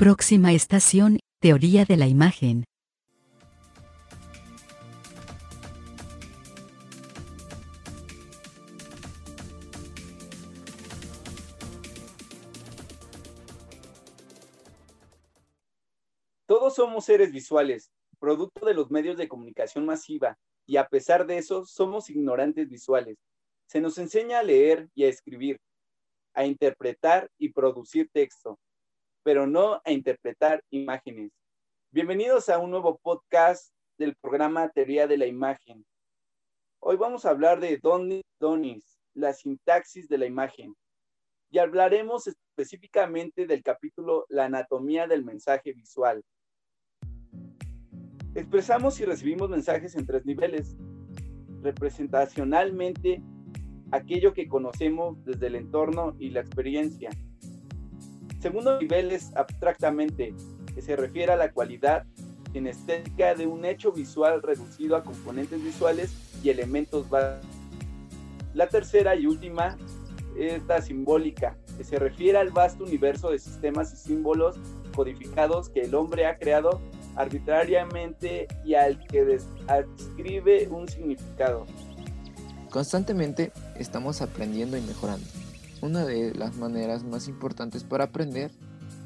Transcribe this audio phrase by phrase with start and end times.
[0.00, 2.64] Próxima estación, teoría de la imagen.
[16.46, 21.36] Todos somos seres visuales, producto de los medios de comunicación masiva, y a pesar de
[21.36, 23.18] eso, somos ignorantes visuales.
[23.66, 25.60] Se nos enseña a leer y a escribir,
[26.32, 28.58] a interpretar y producir texto,
[29.22, 31.30] pero no a interpretar imágenes.
[31.90, 35.84] Bienvenidos a un nuevo podcast del programa Teoría de la Imagen.
[36.80, 40.74] Hoy vamos a hablar de Donis, Donis, la sintaxis de la imagen.
[41.50, 46.22] Y hablaremos específicamente del capítulo La anatomía del mensaje visual.
[48.34, 50.76] Expresamos y recibimos mensajes en tres niveles.
[51.60, 53.22] Representacionalmente,
[53.90, 57.10] aquello que conocemos desde el entorno y la experiencia.
[58.40, 60.34] Segundo nivel es abstractamente,
[60.74, 62.06] que se refiere a la cualidad
[62.54, 66.10] estética de un hecho visual reducido a componentes visuales
[66.42, 67.46] y elementos básicos.
[68.54, 69.76] La tercera y última
[70.36, 74.56] es la simbólica, que se refiere al vasto universo de sistemas y símbolos
[74.96, 76.80] codificados que el hombre ha creado
[77.16, 81.66] arbitrariamente y al que adscribe un significado.
[82.70, 85.26] Constantemente estamos aprendiendo y mejorando.
[85.82, 88.50] Una de las maneras más importantes para aprender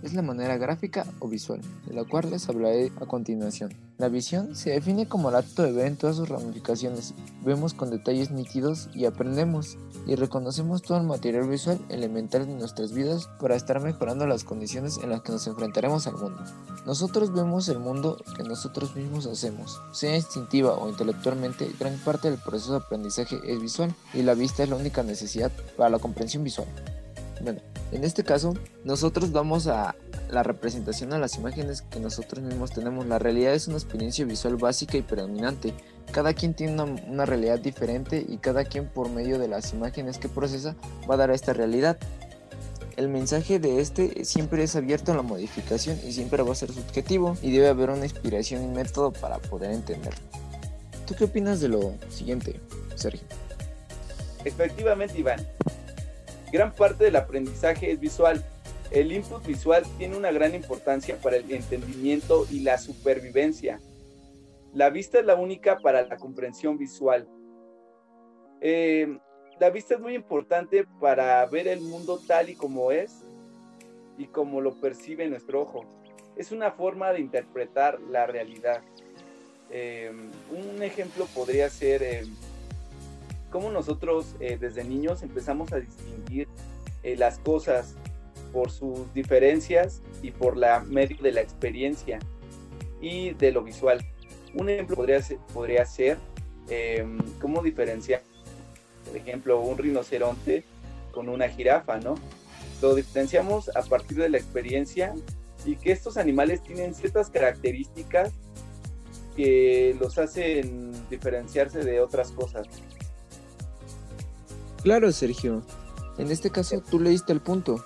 [0.05, 3.75] es la manera gráfica o visual, de la cual les hablaré a continuación.
[3.97, 7.15] La visión se define como el acto de ver en todas sus ramificaciones.
[7.45, 12.93] Vemos con detalles nítidos y aprendemos y reconocemos todo el material visual elemental de nuestras
[12.93, 16.43] vidas para estar mejorando las condiciones en las que nos enfrentaremos al mundo.
[16.87, 19.81] Nosotros vemos el mundo que nosotros mismos hacemos.
[19.93, 24.65] Sea instintiva o intelectualmente, gran parte del proceso de aprendizaje es visual y la vista
[24.65, 26.69] es la única necesidad para la comprensión visual.
[27.41, 27.61] Bueno,
[27.95, 29.95] en este caso, nosotros vamos a
[30.29, 33.07] la representación a las imágenes que nosotros mismos tenemos.
[33.07, 35.73] La realidad es una experiencia visual básica y predominante.
[36.11, 40.29] Cada quien tiene una, realidad diferente y cada quien por medio de las imágenes que
[40.29, 40.75] procesa
[41.09, 41.97] va a dar a esta realidad.
[42.97, 46.73] El mensaje de este siempre es abierto a la modificación y siempre va a ser
[46.73, 50.21] subjetivo y debe haber una inspiración y método para poder entenderlo.
[51.07, 52.61] ¿Tú qué opinas de lo siguiente,
[52.97, 53.27] Sergio?
[54.45, 55.47] Efectivamente, Iván.
[56.55, 58.41] Gran parte del aprendizaje es visual.
[58.93, 63.81] El input visual tiene una gran importancia para el entendimiento y la supervivencia.
[64.73, 67.27] La vista es la única para la comprensión visual.
[68.61, 69.19] Eh,
[69.59, 73.25] la vista es muy importante para ver el mundo tal y como es
[74.17, 75.85] y como lo percibe nuestro ojo.
[76.37, 78.81] Es una forma de interpretar la realidad.
[79.71, 80.13] Eh,
[80.53, 82.23] un ejemplo podría ser eh,
[83.55, 86.49] cómo nosotros eh, desde niños empezamos a distinguir
[87.05, 87.95] eh, las cosas
[88.53, 92.19] por sus diferencias y por la medio de la experiencia
[93.01, 94.05] y de lo visual.
[94.55, 96.19] Un ejemplo podría ser, podría ser
[96.69, 98.23] em, cómo diferenciar,
[99.07, 100.65] por ejemplo, un rinoceronte
[101.13, 102.17] con una jirafa, ¿no?
[102.83, 105.15] Lo diferenciamos a partir de la experiencia
[105.65, 108.33] y que estos animales tienen ciertas características
[109.37, 112.67] que los hacen diferenciarse de otras cosas.
[114.85, 115.63] Claro, Sergio.
[116.19, 117.83] En este caso tú le diste el punto.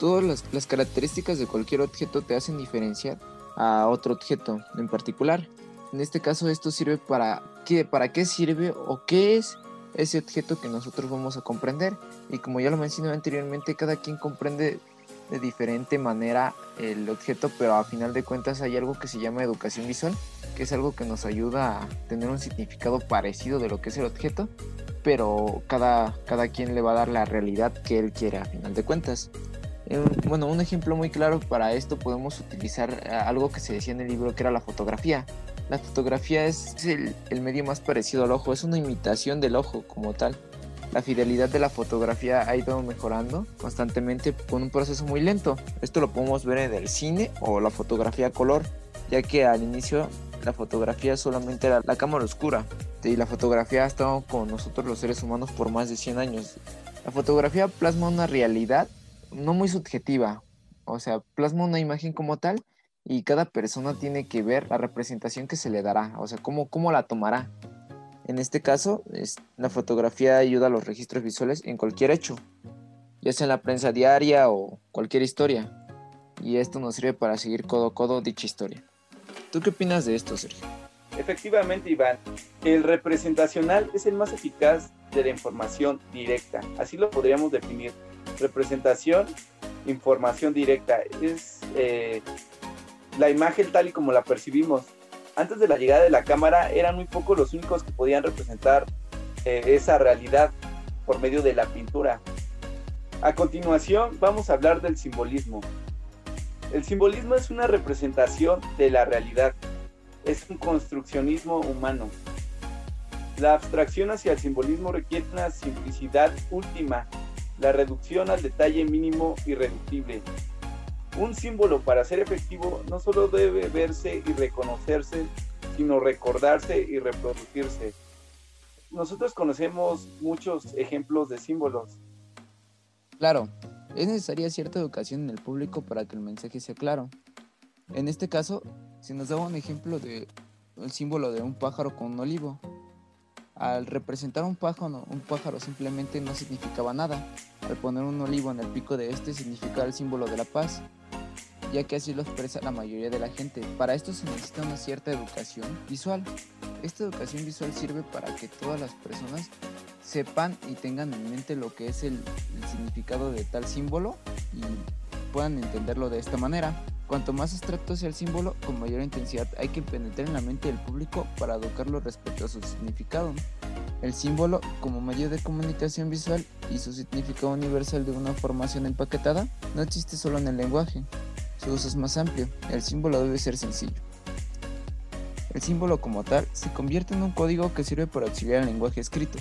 [0.00, 3.20] Todas las, características de cualquier objeto te hacen diferenciar
[3.54, 5.46] a otro objeto en particular.
[5.92, 9.56] En este caso esto sirve para qué, para qué sirve o qué es
[9.94, 11.96] ese objeto que nosotros vamos a comprender.
[12.28, 14.80] Y como ya lo mencioné anteriormente, cada quien comprende
[15.32, 19.42] de diferente manera el objeto, pero a final de cuentas hay algo que se llama
[19.42, 20.14] educación visual,
[20.54, 23.96] que es algo que nos ayuda a tener un significado parecido de lo que es
[23.96, 24.48] el objeto
[25.02, 28.74] pero cada, cada quien le va a dar la realidad que él quiere a final
[28.74, 29.30] de cuentas.
[29.86, 33.92] Eh, bueno, un ejemplo muy claro para esto podemos utilizar eh, algo que se decía
[33.92, 35.26] en el libro que era la fotografía.
[35.68, 39.82] La fotografía es el, el medio más parecido al ojo, es una imitación del ojo
[39.86, 40.36] como tal.
[40.92, 45.56] La fidelidad de la fotografía ha ido mejorando constantemente con un proceso muy lento.
[45.80, 48.62] Esto lo podemos ver en el cine o la fotografía color,
[49.10, 50.08] ya que al inicio
[50.44, 52.66] la fotografía solamente era la cámara oscura
[53.04, 56.56] y la fotografía ha estado con nosotros los seres humanos por más de 100 años.
[57.06, 58.86] La fotografía plasma una realidad
[59.32, 60.42] no muy subjetiva,
[60.84, 62.62] o sea, plasma una imagen como tal
[63.04, 66.68] y cada persona tiene que ver la representación que se le dará, o sea, cómo,
[66.68, 67.50] cómo la tomará.
[68.26, 72.36] En este caso, es, la fotografía ayuda a los registros visuales en cualquier hecho,
[73.20, 75.86] ya sea en la prensa diaria o cualquier historia,
[76.42, 78.82] y esto nos sirve para seguir codo a codo dicha historia.
[79.50, 80.66] ¿Tú qué opinas de esto, Sergio?
[81.18, 82.18] Efectivamente, Iván,
[82.64, 86.60] el representacional es el más eficaz de la información directa.
[86.78, 87.92] Así lo podríamos definir.
[88.38, 89.26] Representación
[89.86, 92.22] información directa, es eh,
[93.18, 94.84] la imagen tal y como la percibimos.
[95.34, 98.84] Antes de la llegada de la cámara eran muy pocos los únicos que podían representar
[99.44, 100.50] eh, esa realidad
[101.06, 102.20] por medio de la pintura.
[103.22, 105.60] A continuación vamos a hablar del simbolismo.
[106.72, 109.54] El simbolismo es una representación de la realidad,
[110.24, 112.08] es un construccionismo humano.
[113.38, 117.06] La abstracción hacia el simbolismo requiere una simplicidad última,
[117.58, 120.20] la reducción al detalle mínimo irreductible.
[121.18, 125.26] Un símbolo para ser efectivo no solo debe verse y reconocerse,
[125.76, 127.92] sino recordarse y reproducirse.
[128.90, 131.98] Nosotros conocemos muchos ejemplos de símbolos.
[133.18, 133.48] Claro,
[133.94, 137.10] es necesaria cierta educación en el público para que el mensaje sea claro.
[137.94, 138.62] En este caso,
[139.00, 140.28] se nos daba un ejemplo de
[140.76, 142.58] el símbolo de un pájaro con un olivo.
[143.54, 147.26] Al representar un pájaro, un pájaro simplemente no significaba nada.
[147.68, 150.82] Al poner un olivo en el pico de este significaba el símbolo de la paz,
[151.72, 153.62] ya que así lo expresa la mayoría de la gente.
[153.78, 156.22] Para esto se necesita una cierta educación visual.
[156.82, 159.48] Esta educación visual sirve para que todas las personas
[160.04, 162.22] sepan y tengan en mente lo que es el,
[162.70, 164.16] significado de tal símbolo
[164.52, 164.60] y
[165.32, 166.74] puedan entenderlo de esta manera.
[167.06, 170.68] Cuanto más abstracto sea el símbolo, con mayor intensidad hay que penetrar en la mente
[170.68, 173.34] del público para educarlo respecto a su significado.
[174.00, 179.46] El símbolo, como medio de comunicación visual y su significado universal de una formación empaquetada,
[179.76, 181.04] no existe solo en el lenguaje.
[181.62, 182.48] Su uso es más amplio.
[182.70, 184.00] El símbolo debe ser sencillo.
[185.54, 189.00] El símbolo como tal se convierte en un código que sirve para auxiliar el lenguaje
[189.00, 189.38] escrito.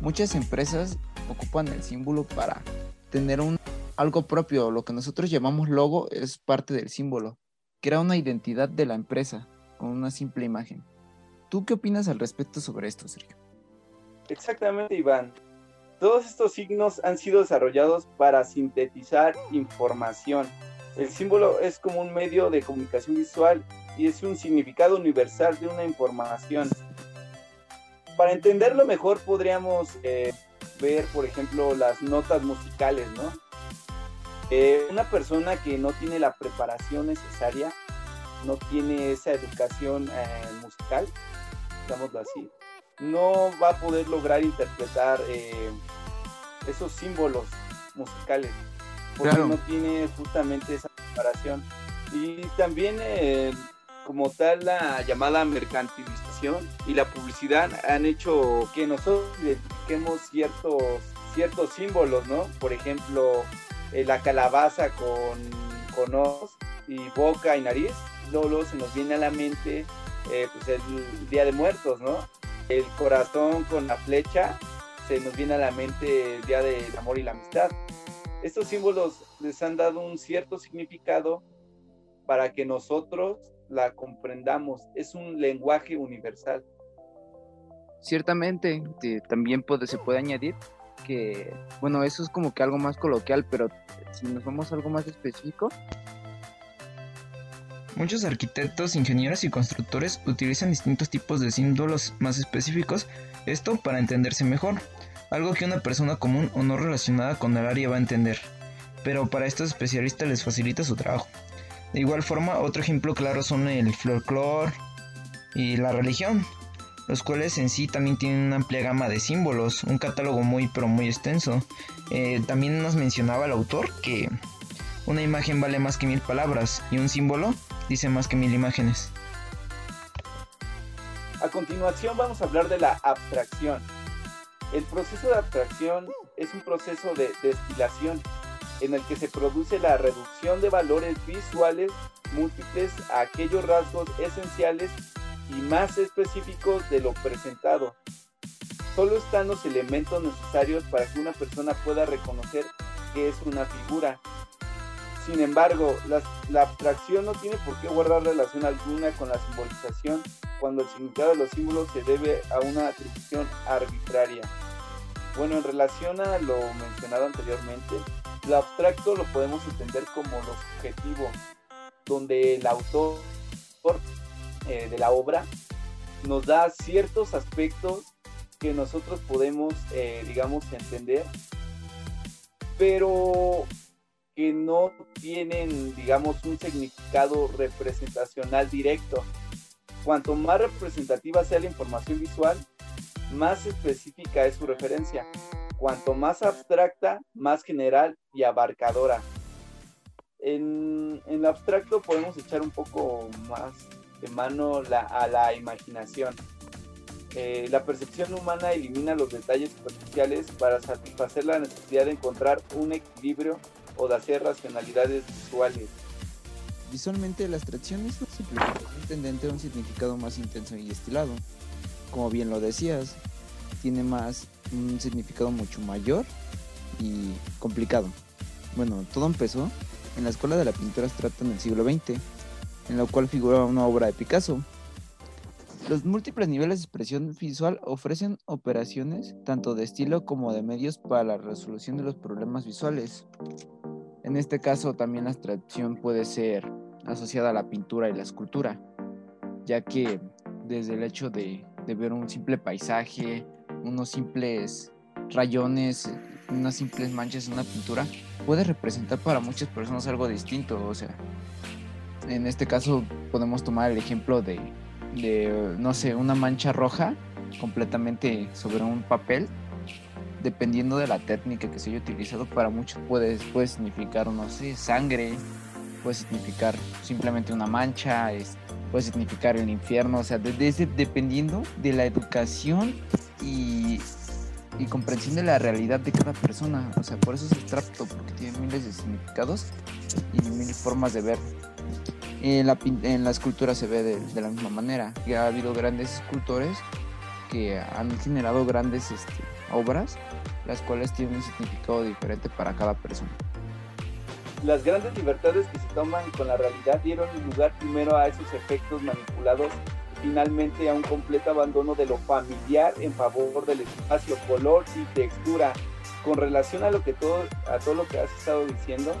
[0.00, 0.98] Muchas empresas
[1.28, 2.62] ocupan el símbolo para
[3.10, 3.58] tener un
[3.96, 7.38] algo propio, lo que nosotros llamamos logo es parte del símbolo.
[7.80, 9.48] Crea una identidad de la empresa
[9.78, 10.84] con una simple imagen.
[11.48, 13.36] ¿Tú qué opinas al respecto sobre esto, Sergio?
[14.28, 15.32] Exactamente, Iván.
[15.98, 20.46] Todos estos signos han sido desarrollados para sintetizar información.
[20.96, 23.62] El símbolo es como un medio de comunicación visual
[23.98, 26.70] y es un significado universal de una información.
[28.16, 30.32] Para entenderlo mejor podríamos eh,
[30.80, 33.32] ver, por ejemplo, las notas musicales, ¿no?
[34.90, 37.72] Una persona que no tiene la preparación necesaria,
[38.44, 41.06] no tiene esa educación eh, musical,
[41.86, 42.48] digámoslo así,
[43.00, 45.70] no va a poder lograr interpretar eh,
[46.68, 47.46] esos símbolos
[47.94, 48.52] musicales,
[49.16, 51.62] porque no tiene justamente esa preparación.
[52.12, 52.98] Y también,
[54.06, 60.82] como tal, la llamada mercantilización y la publicidad han hecho que nosotros identifiquemos ciertos,
[61.34, 62.44] ciertos símbolos, ¿no?
[62.60, 63.44] Por ejemplo,
[63.92, 65.38] eh, la calabaza con,
[65.94, 67.92] con ojos y boca y nariz,
[68.30, 69.84] luego, se nos viene a la mente
[70.30, 72.18] eh, pues el Día de Muertos, ¿no?
[72.68, 74.58] El corazón con la flecha,
[75.08, 77.70] se nos viene a la mente el Día del Amor y la Amistad.
[78.46, 81.42] Estos símbolos les han dado un cierto significado
[82.26, 83.38] para que nosotros
[83.68, 84.82] la comprendamos.
[84.94, 86.64] Es un lenguaje universal.
[88.00, 88.84] Ciertamente,
[89.28, 90.54] también puede, se puede añadir
[91.04, 93.66] que, bueno, eso es como que algo más coloquial, pero
[94.12, 95.68] si nos vamos a algo más específico.
[97.96, 103.08] Muchos arquitectos, ingenieros y constructores utilizan distintos tipos de símbolos más específicos,
[103.44, 104.76] esto para entenderse mejor,
[105.30, 108.40] algo que una persona común o no relacionada con el área va a entender,
[109.04, 111.28] pero para estos especialistas les facilita su trabajo.
[111.92, 114.72] De igual forma, otro ejemplo claro son el folclore
[115.54, 116.44] y la religión,
[117.08, 120.88] los cuales en sí también tienen una amplia gama de símbolos, un catálogo muy pero
[120.88, 121.62] muy extenso.
[122.10, 124.28] Eh, también nos mencionaba el autor que
[125.06, 127.54] una imagen vale más que mil palabras y un símbolo
[127.88, 129.10] dice más que mil imágenes.
[131.42, 133.80] A continuación vamos a hablar de la abstracción.
[134.76, 136.06] El proceso de abstracción
[136.36, 138.20] es un proceso de destilación
[138.82, 141.90] en el que se produce la reducción de valores visuales
[142.32, 144.90] múltiples a aquellos rasgos esenciales
[145.48, 147.94] y más específicos de lo presentado.
[148.94, 152.66] Solo están los elementos necesarios para que una persona pueda reconocer
[153.14, 154.20] que es una figura.
[155.24, 160.22] Sin embargo, la, abstracción no tiene por qué guardar relación alguna con la simbolización
[160.60, 164.42] cuando el significado de los símbolos se debe a una atribución arbitraria.
[165.36, 167.94] Bueno, en relación a lo mencionado anteriormente,
[168.48, 171.30] lo abstracto lo podemos entender como lo subjetivo,
[172.06, 173.18] donde el autor
[174.68, 175.44] eh, de la obra
[176.26, 178.04] nos da ciertos aspectos
[178.58, 181.24] que nosotros podemos, eh, digamos, entender,
[182.78, 183.66] pero
[184.34, 189.22] que no tienen, digamos, un significado representacional directo.
[190.02, 192.56] Cuanto más representativa sea la información visual,
[193.32, 195.26] más específica es su referencia.
[195.78, 199.20] Cuanto más abstracta, más general y abarcadora.
[200.38, 203.72] En, en lo abstracto podemos echar un poco más
[204.20, 206.34] de mano a la imaginación.
[207.34, 212.92] Eh, la percepción humana elimina los detalles superficiales para satisfacer la necesidad de encontrar un
[212.92, 213.58] equilibrio
[213.96, 215.88] o de hacer racionalidades visuales.
[216.90, 221.34] Visualmente la abstracción es simplificación tendente a un significado más intenso y estilado.
[222.10, 223.16] Como bien lo decías,
[223.82, 226.24] tiene más un significado mucho mayor
[227.00, 228.08] y complicado.
[228.76, 229.70] Bueno, todo empezó
[230.16, 232.20] en la Escuela de la Pintura Abstracta en el siglo XX,
[232.88, 234.62] en la cual figuraba una obra de Picasso,
[235.88, 241.22] los múltiples niveles de expresión visual ofrecen operaciones tanto de estilo como de medios para
[241.22, 243.24] la resolución de los problemas visuales.
[244.24, 246.68] En este caso también la abstracción puede ser
[247.04, 248.80] asociada a la pintura y la escultura,
[249.64, 250.18] ya que
[250.66, 253.46] desde el hecho de, de ver un simple paisaje,
[253.82, 254.92] unos simples
[255.30, 256.10] rayones,
[256.48, 258.06] unas simples manchas en una pintura,
[258.44, 260.86] puede representar para muchas personas algo distinto.
[260.86, 261.14] O sea,
[262.28, 264.58] en este caso podemos tomar el ejemplo de
[265.78, 267.14] no sé, una mancha roja
[267.60, 269.48] completamente sobre un papel,
[270.42, 274.76] dependiendo de la técnica que se haya utilizado, para muchos puede, puede significar, no sé,
[274.76, 275.34] sangre,
[276.02, 278.58] puede significar simplemente una mancha, es,
[278.90, 282.94] puede significar el infierno, o sea, desde, dependiendo de la educación
[283.42, 284.00] y,
[284.78, 288.32] y comprensión de la realidad de cada persona, o sea, por eso es abstracto, porque
[288.32, 289.66] tiene miles de significados
[290.32, 291.38] y mil formas de ver
[292.42, 295.12] en la, en la escultura se ve de, la misma manera.
[295.26, 296.76] Ya ha habido grandes escultores
[297.50, 299.32] que han generado grandes este,
[299.72, 300.16] obras,
[300.66, 303.30] las cuales tienen un significado diferente para cada persona.
[304.64, 309.02] Las grandes libertades que se toman con la realidad dieron lugar primero a esos efectos
[309.02, 309.70] manipulados
[310.22, 315.72] finalmente a un completo abandono de lo familiar en favor del espacio, color y textura.
[316.24, 319.14] Con relación a lo que todo, a todo lo que has estado diciendo,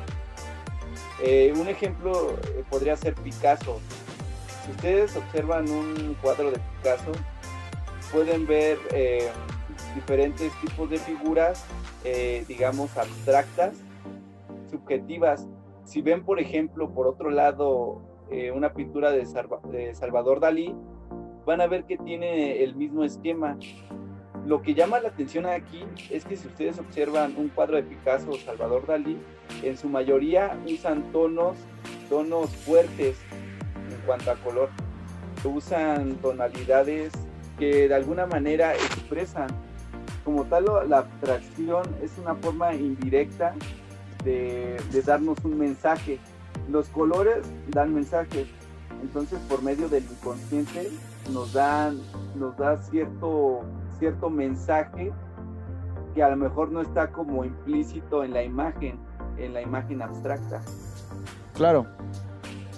[1.22, 3.80] eh, un ejemplo eh, podría ser Picasso.
[4.64, 7.12] Si ustedes observan un cuadro de Picasso,
[8.10, 9.28] pueden ver eh,
[9.94, 11.64] diferentes tipos de figuras,
[12.46, 13.72] digamos, abstractas,
[14.68, 15.48] subjetivas.
[15.84, 18.02] Si ven, por ejemplo, por otro lado,
[18.54, 19.26] una pintura de,
[19.70, 20.74] de Salvador Dalí,
[21.44, 23.56] van a ver que tiene el mismo esquema.
[24.44, 28.30] Lo que llama la atención aquí es que si ustedes observan un cuadro de Picasso
[28.30, 29.18] o Salvador Dalí,
[29.62, 31.56] en su mayoría usan tonos,
[32.08, 33.16] tonos fuertes
[33.90, 34.68] en cuanto a color.
[35.44, 37.12] Usan tonalidades
[37.58, 39.48] que de alguna manera expresan.
[40.24, 43.54] Como tal, la abstracción es una forma indirecta
[44.26, 46.18] de, de darnos un mensaje.
[46.70, 48.48] Los colores dan mensajes.
[49.00, 50.90] Entonces, por medio del inconsciente,
[51.32, 51.98] nos dan,
[52.34, 53.62] nos da cierto
[53.98, 55.12] cierto mensaje
[56.14, 58.98] que a lo mejor no está como implícito en la imagen,
[59.38, 60.62] en la imagen abstracta.
[61.54, 61.86] Claro,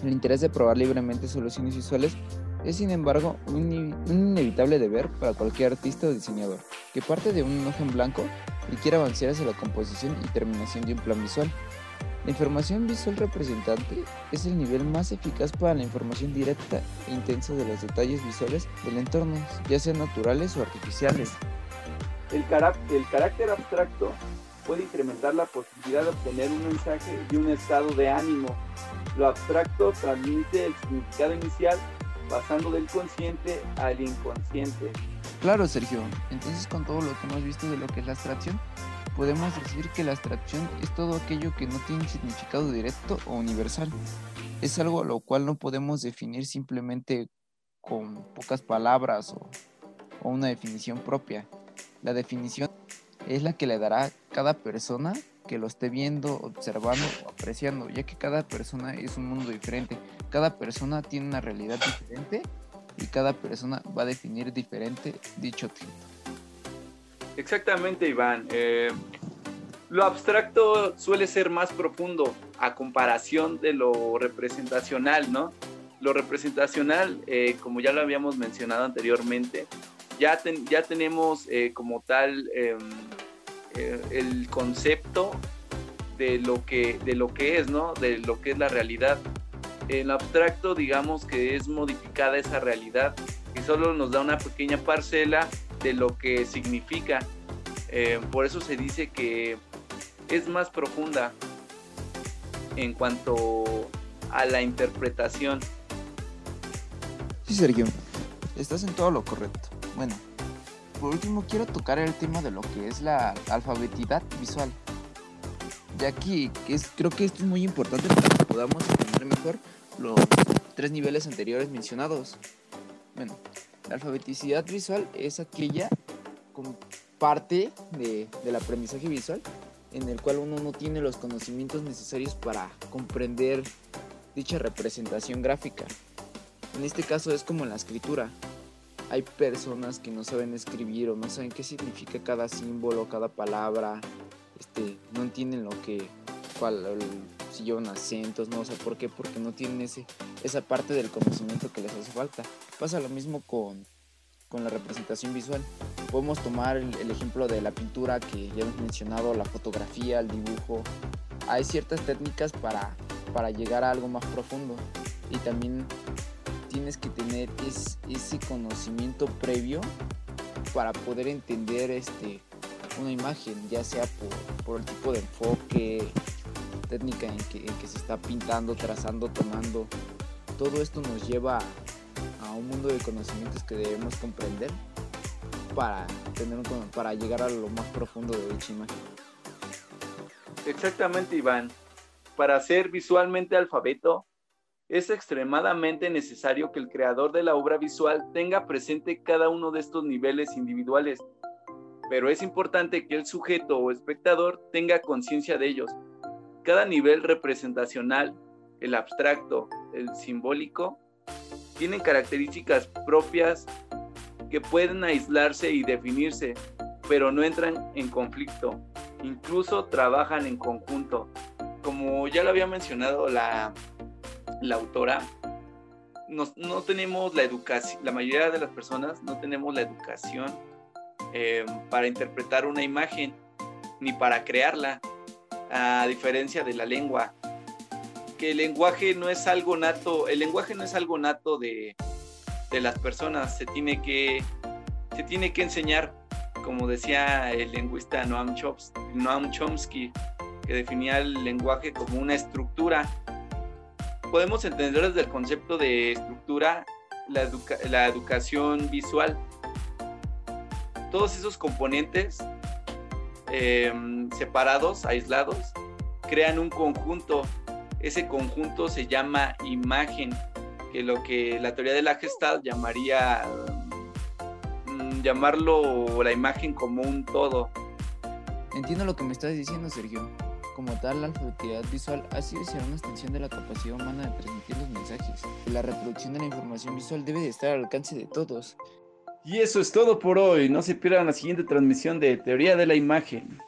[0.02, 2.16] el interés de probar libremente soluciones visuales
[2.64, 6.58] es sin embargo un, inevitable deber para cualquier artista o diseñador
[6.92, 8.22] que parte de un ojo en blanco
[8.72, 11.50] y quiere avanzar hacia la composición y terminación de un plan visual.
[12.24, 17.54] La información visual representante es el nivel más eficaz para la información directa e intensa
[17.54, 19.36] de los detalles visuales del entorno,
[19.68, 21.30] ya sean naturales o artificiales.
[22.32, 24.12] El, el carácter abstracto
[24.66, 28.54] puede incrementar la posibilidad de obtener un mensaje y un estado de ánimo.
[29.16, 31.78] Lo abstracto transmite el significado inicial
[32.28, 34.92] pasando del consciente al inconsciente.
[35.40, 36.02] Claro, Sergio.
[36.30, 38.60] Entonces, con todo lo que hemos visto de lo que es la abstracción,
[39.16, 43.90] podemos decir que la abstracción es todo aquello que no tiene significado directo o universal.
[44.62, 47.28] Es algo a lo cual no podemos definir simplemente
[47.80, 49.48] con pocas palabras o,
[50.22, 51.46] una definición propia.
[52.02, 52.70] La definición
[53.26, 55.14] es la que le dará cada persona
[55.46, 59.98] que lo esté viendo, observando o apreciando, ya que cada persona es un mundo diferente,
[60.30, 62.42] cada persona tiene una realidad diferente
[62.96, 65.92] y cada persona va a definir diferente dicho objeto.
[67.36, 68.46] Exactamente, Iván.
[68.50, 68.90] Eh,
[69.90, 75.52] lo abstracto suele ser más profundo a comparación de lo representacional, ¿no?
[76.00, 79.66] Lo representacional, eh, como ya lo habíamos mencionado anteriormente,
[80.18, 82.78] ya, ya tenemos eh, como tal em,
[84.10, 85.30] el concepto
[86.18, 87.94] de lo, que, de lo que es, ¿no?
[87.94, 89.18] De lo que es la realidad.
[89.88, 93.14] En lo abstracto, digamos que es modificada esa realidad
[93.54, 95.48] y solo nos da una pequeña parcela
[95.82, 97.20] de lo que significa.
[97.88, 99.56] Eh, por eso se dice que
[100.28, 101.32] es más profunda
[102.76, 103.88] en cuanto
[104.30, 105.60] a la interpretación.
[107.46, 107.86] Sí, Sergio,
[108.56, 109.70] estás en todo lo correcto.
[109.96, 110.14] Bueno,
[111.00, 114.70] por último quiero tocar el tema de lo que es la alfabetidad visual.
[115.98, 119.58] Ya que es, creo que esto es muy importante para que podamos entender mejor
[119.98, 120.18] los
[120.74, 122.36] tres niveles anteriores mencionados.
[123.16, 123.36] Bueno,
[123.88, 125.88] la alfabeticidad visual es aquella
[127.18, 129.42] parte de, del aprendizaje visual
[129.92, 133.62] en el cual uno no tiene los conocimientos necesarios para comprender
[134.36, 135.84] dicha representación gráfica.
[136.76, 138.30] En este caso es como la escritura.
[139.10, 144.00] Hay personas que no saben escribir o no saben qué significa cada símbolo, cada palabra,
[144.58, 146.08] este, no entienden lo que,
[146.58, 146.98] cuál,
[147.52, 150.06] si llevan acentos, no sé por qué, porque no tienen ese,
[150.42, 152.42] esa parte del conocimiento que les hace falta.
[152.78, 153.84] Pasa lo mismo con,
[154.48, 155.62] con la representación visual.
[156.10, 160.28] Podemos tomar el, el, ejemplo de la pintura que ya hemos mencionado, la fotografía, el
[160.28, 160.82] dibujo.
[161.48, 162.96] Hay ciertas técnicas para,
[163.32, 164.76] para llegar a algo más profundo
[165.30, 165.86] y también
[166.68, 169.80] tienes que tener es, ese conocimiento previo
[170.74, 172.40] para poder entender este,
[173.00, 174.04] una imagen, ya sea
[174.64, 176.04] por, el tipo de enfoque,
[176.88, 179.86] técnica en que, se está pintando, trazando, tomando.
[180.56, 181.58] Todo esto nos lleva
[182.42, 184.70] a un mundo de conocimientos que debemos comprender
[185.74, 186.58] para, tener
[186.94, 188.96] para llegar a lo más profundo de dicha imagen.
[190.66, 191.70] Exactamente, Iván.
[192.36, 194.26] Para ser visualmente alfabeto,
[194.88, 199.80] es extremadamente necesario que el creador de la obra visual tenga presente cada uno de
[199.80, 201.20] estos niveles individuales,
[202.08, 205.90] pero es importante que el sujeto o espectador tenga conciencia de ellos.
[206.62, 208.34] Cada nivel representacional,
[208.80, 210.98] el abstracto, el simbólico,
[211.78, 213.66] tienen características propias
[214.50, 216.54] que pueden aislarse y definirse,
[217.08, 218.80] pero no entran en conflicto,
[219.22, 221.28] incluso trabajan en conjunto.
[221.82, 223.72] Como ya lo había mencionado la
[224.72, 225.22] autora,
[226.28, 230.46] no, tenemos la educación, la mayoría de las personas no tenemos la educación
[231.32, 233.34] eh, para interpretar una imagen
[234.00, 235.00] ni para crearla,
[235.70, 237.34] a diferencia de la lengua,
[238.38, 241.94] que el lenguaje no es algo nato, el lenguaje no es algo nato de,
[242.70, 244.42] las personas, se tiene que,
[245.16, 246.14] se tiene que enseñar,
[246.64, 250.12] como decía el lingüista Noam Chomsky, Noam Chomsky
[250.66, 253.08] que definía el lenguaje como una estructura.
[254.30, 256.84] Podemos entender desde el concepto de estructura
[257.26, 259.38] la, educa la educación visual.
[261.10, 262.38] Todos esos componentes
[263.50, 263.92] eh,
[264.36, 265.72] separados, aislados,
[266.28, 267.42] crean un conjunto.
[268.00, 270.30] Ese conjunto se llama imagen,
[270.92, 273.44] que lo que la teoría de la Gestalt llamaría
[274.86, 277.70] um, llamarlo la imagen como un todo.
[278.74, 280.30] Entiendo lo que me estás diciendo, Sergio.
[280.76, 284.40] Como tal, la alfabeticidad visual ha sido y una extensión de la capacidad humana de
[284.40, 285.42] transmitir los mensajes.
[285.72, 288.76] La reproducción de la información visual debe de estar al alcance de todos.
[289.50, 290.68] Y eso es todo por hoy.
[290.68, 293.58] No se pierdan la siguiente transmisión de Teoría de la Imagen.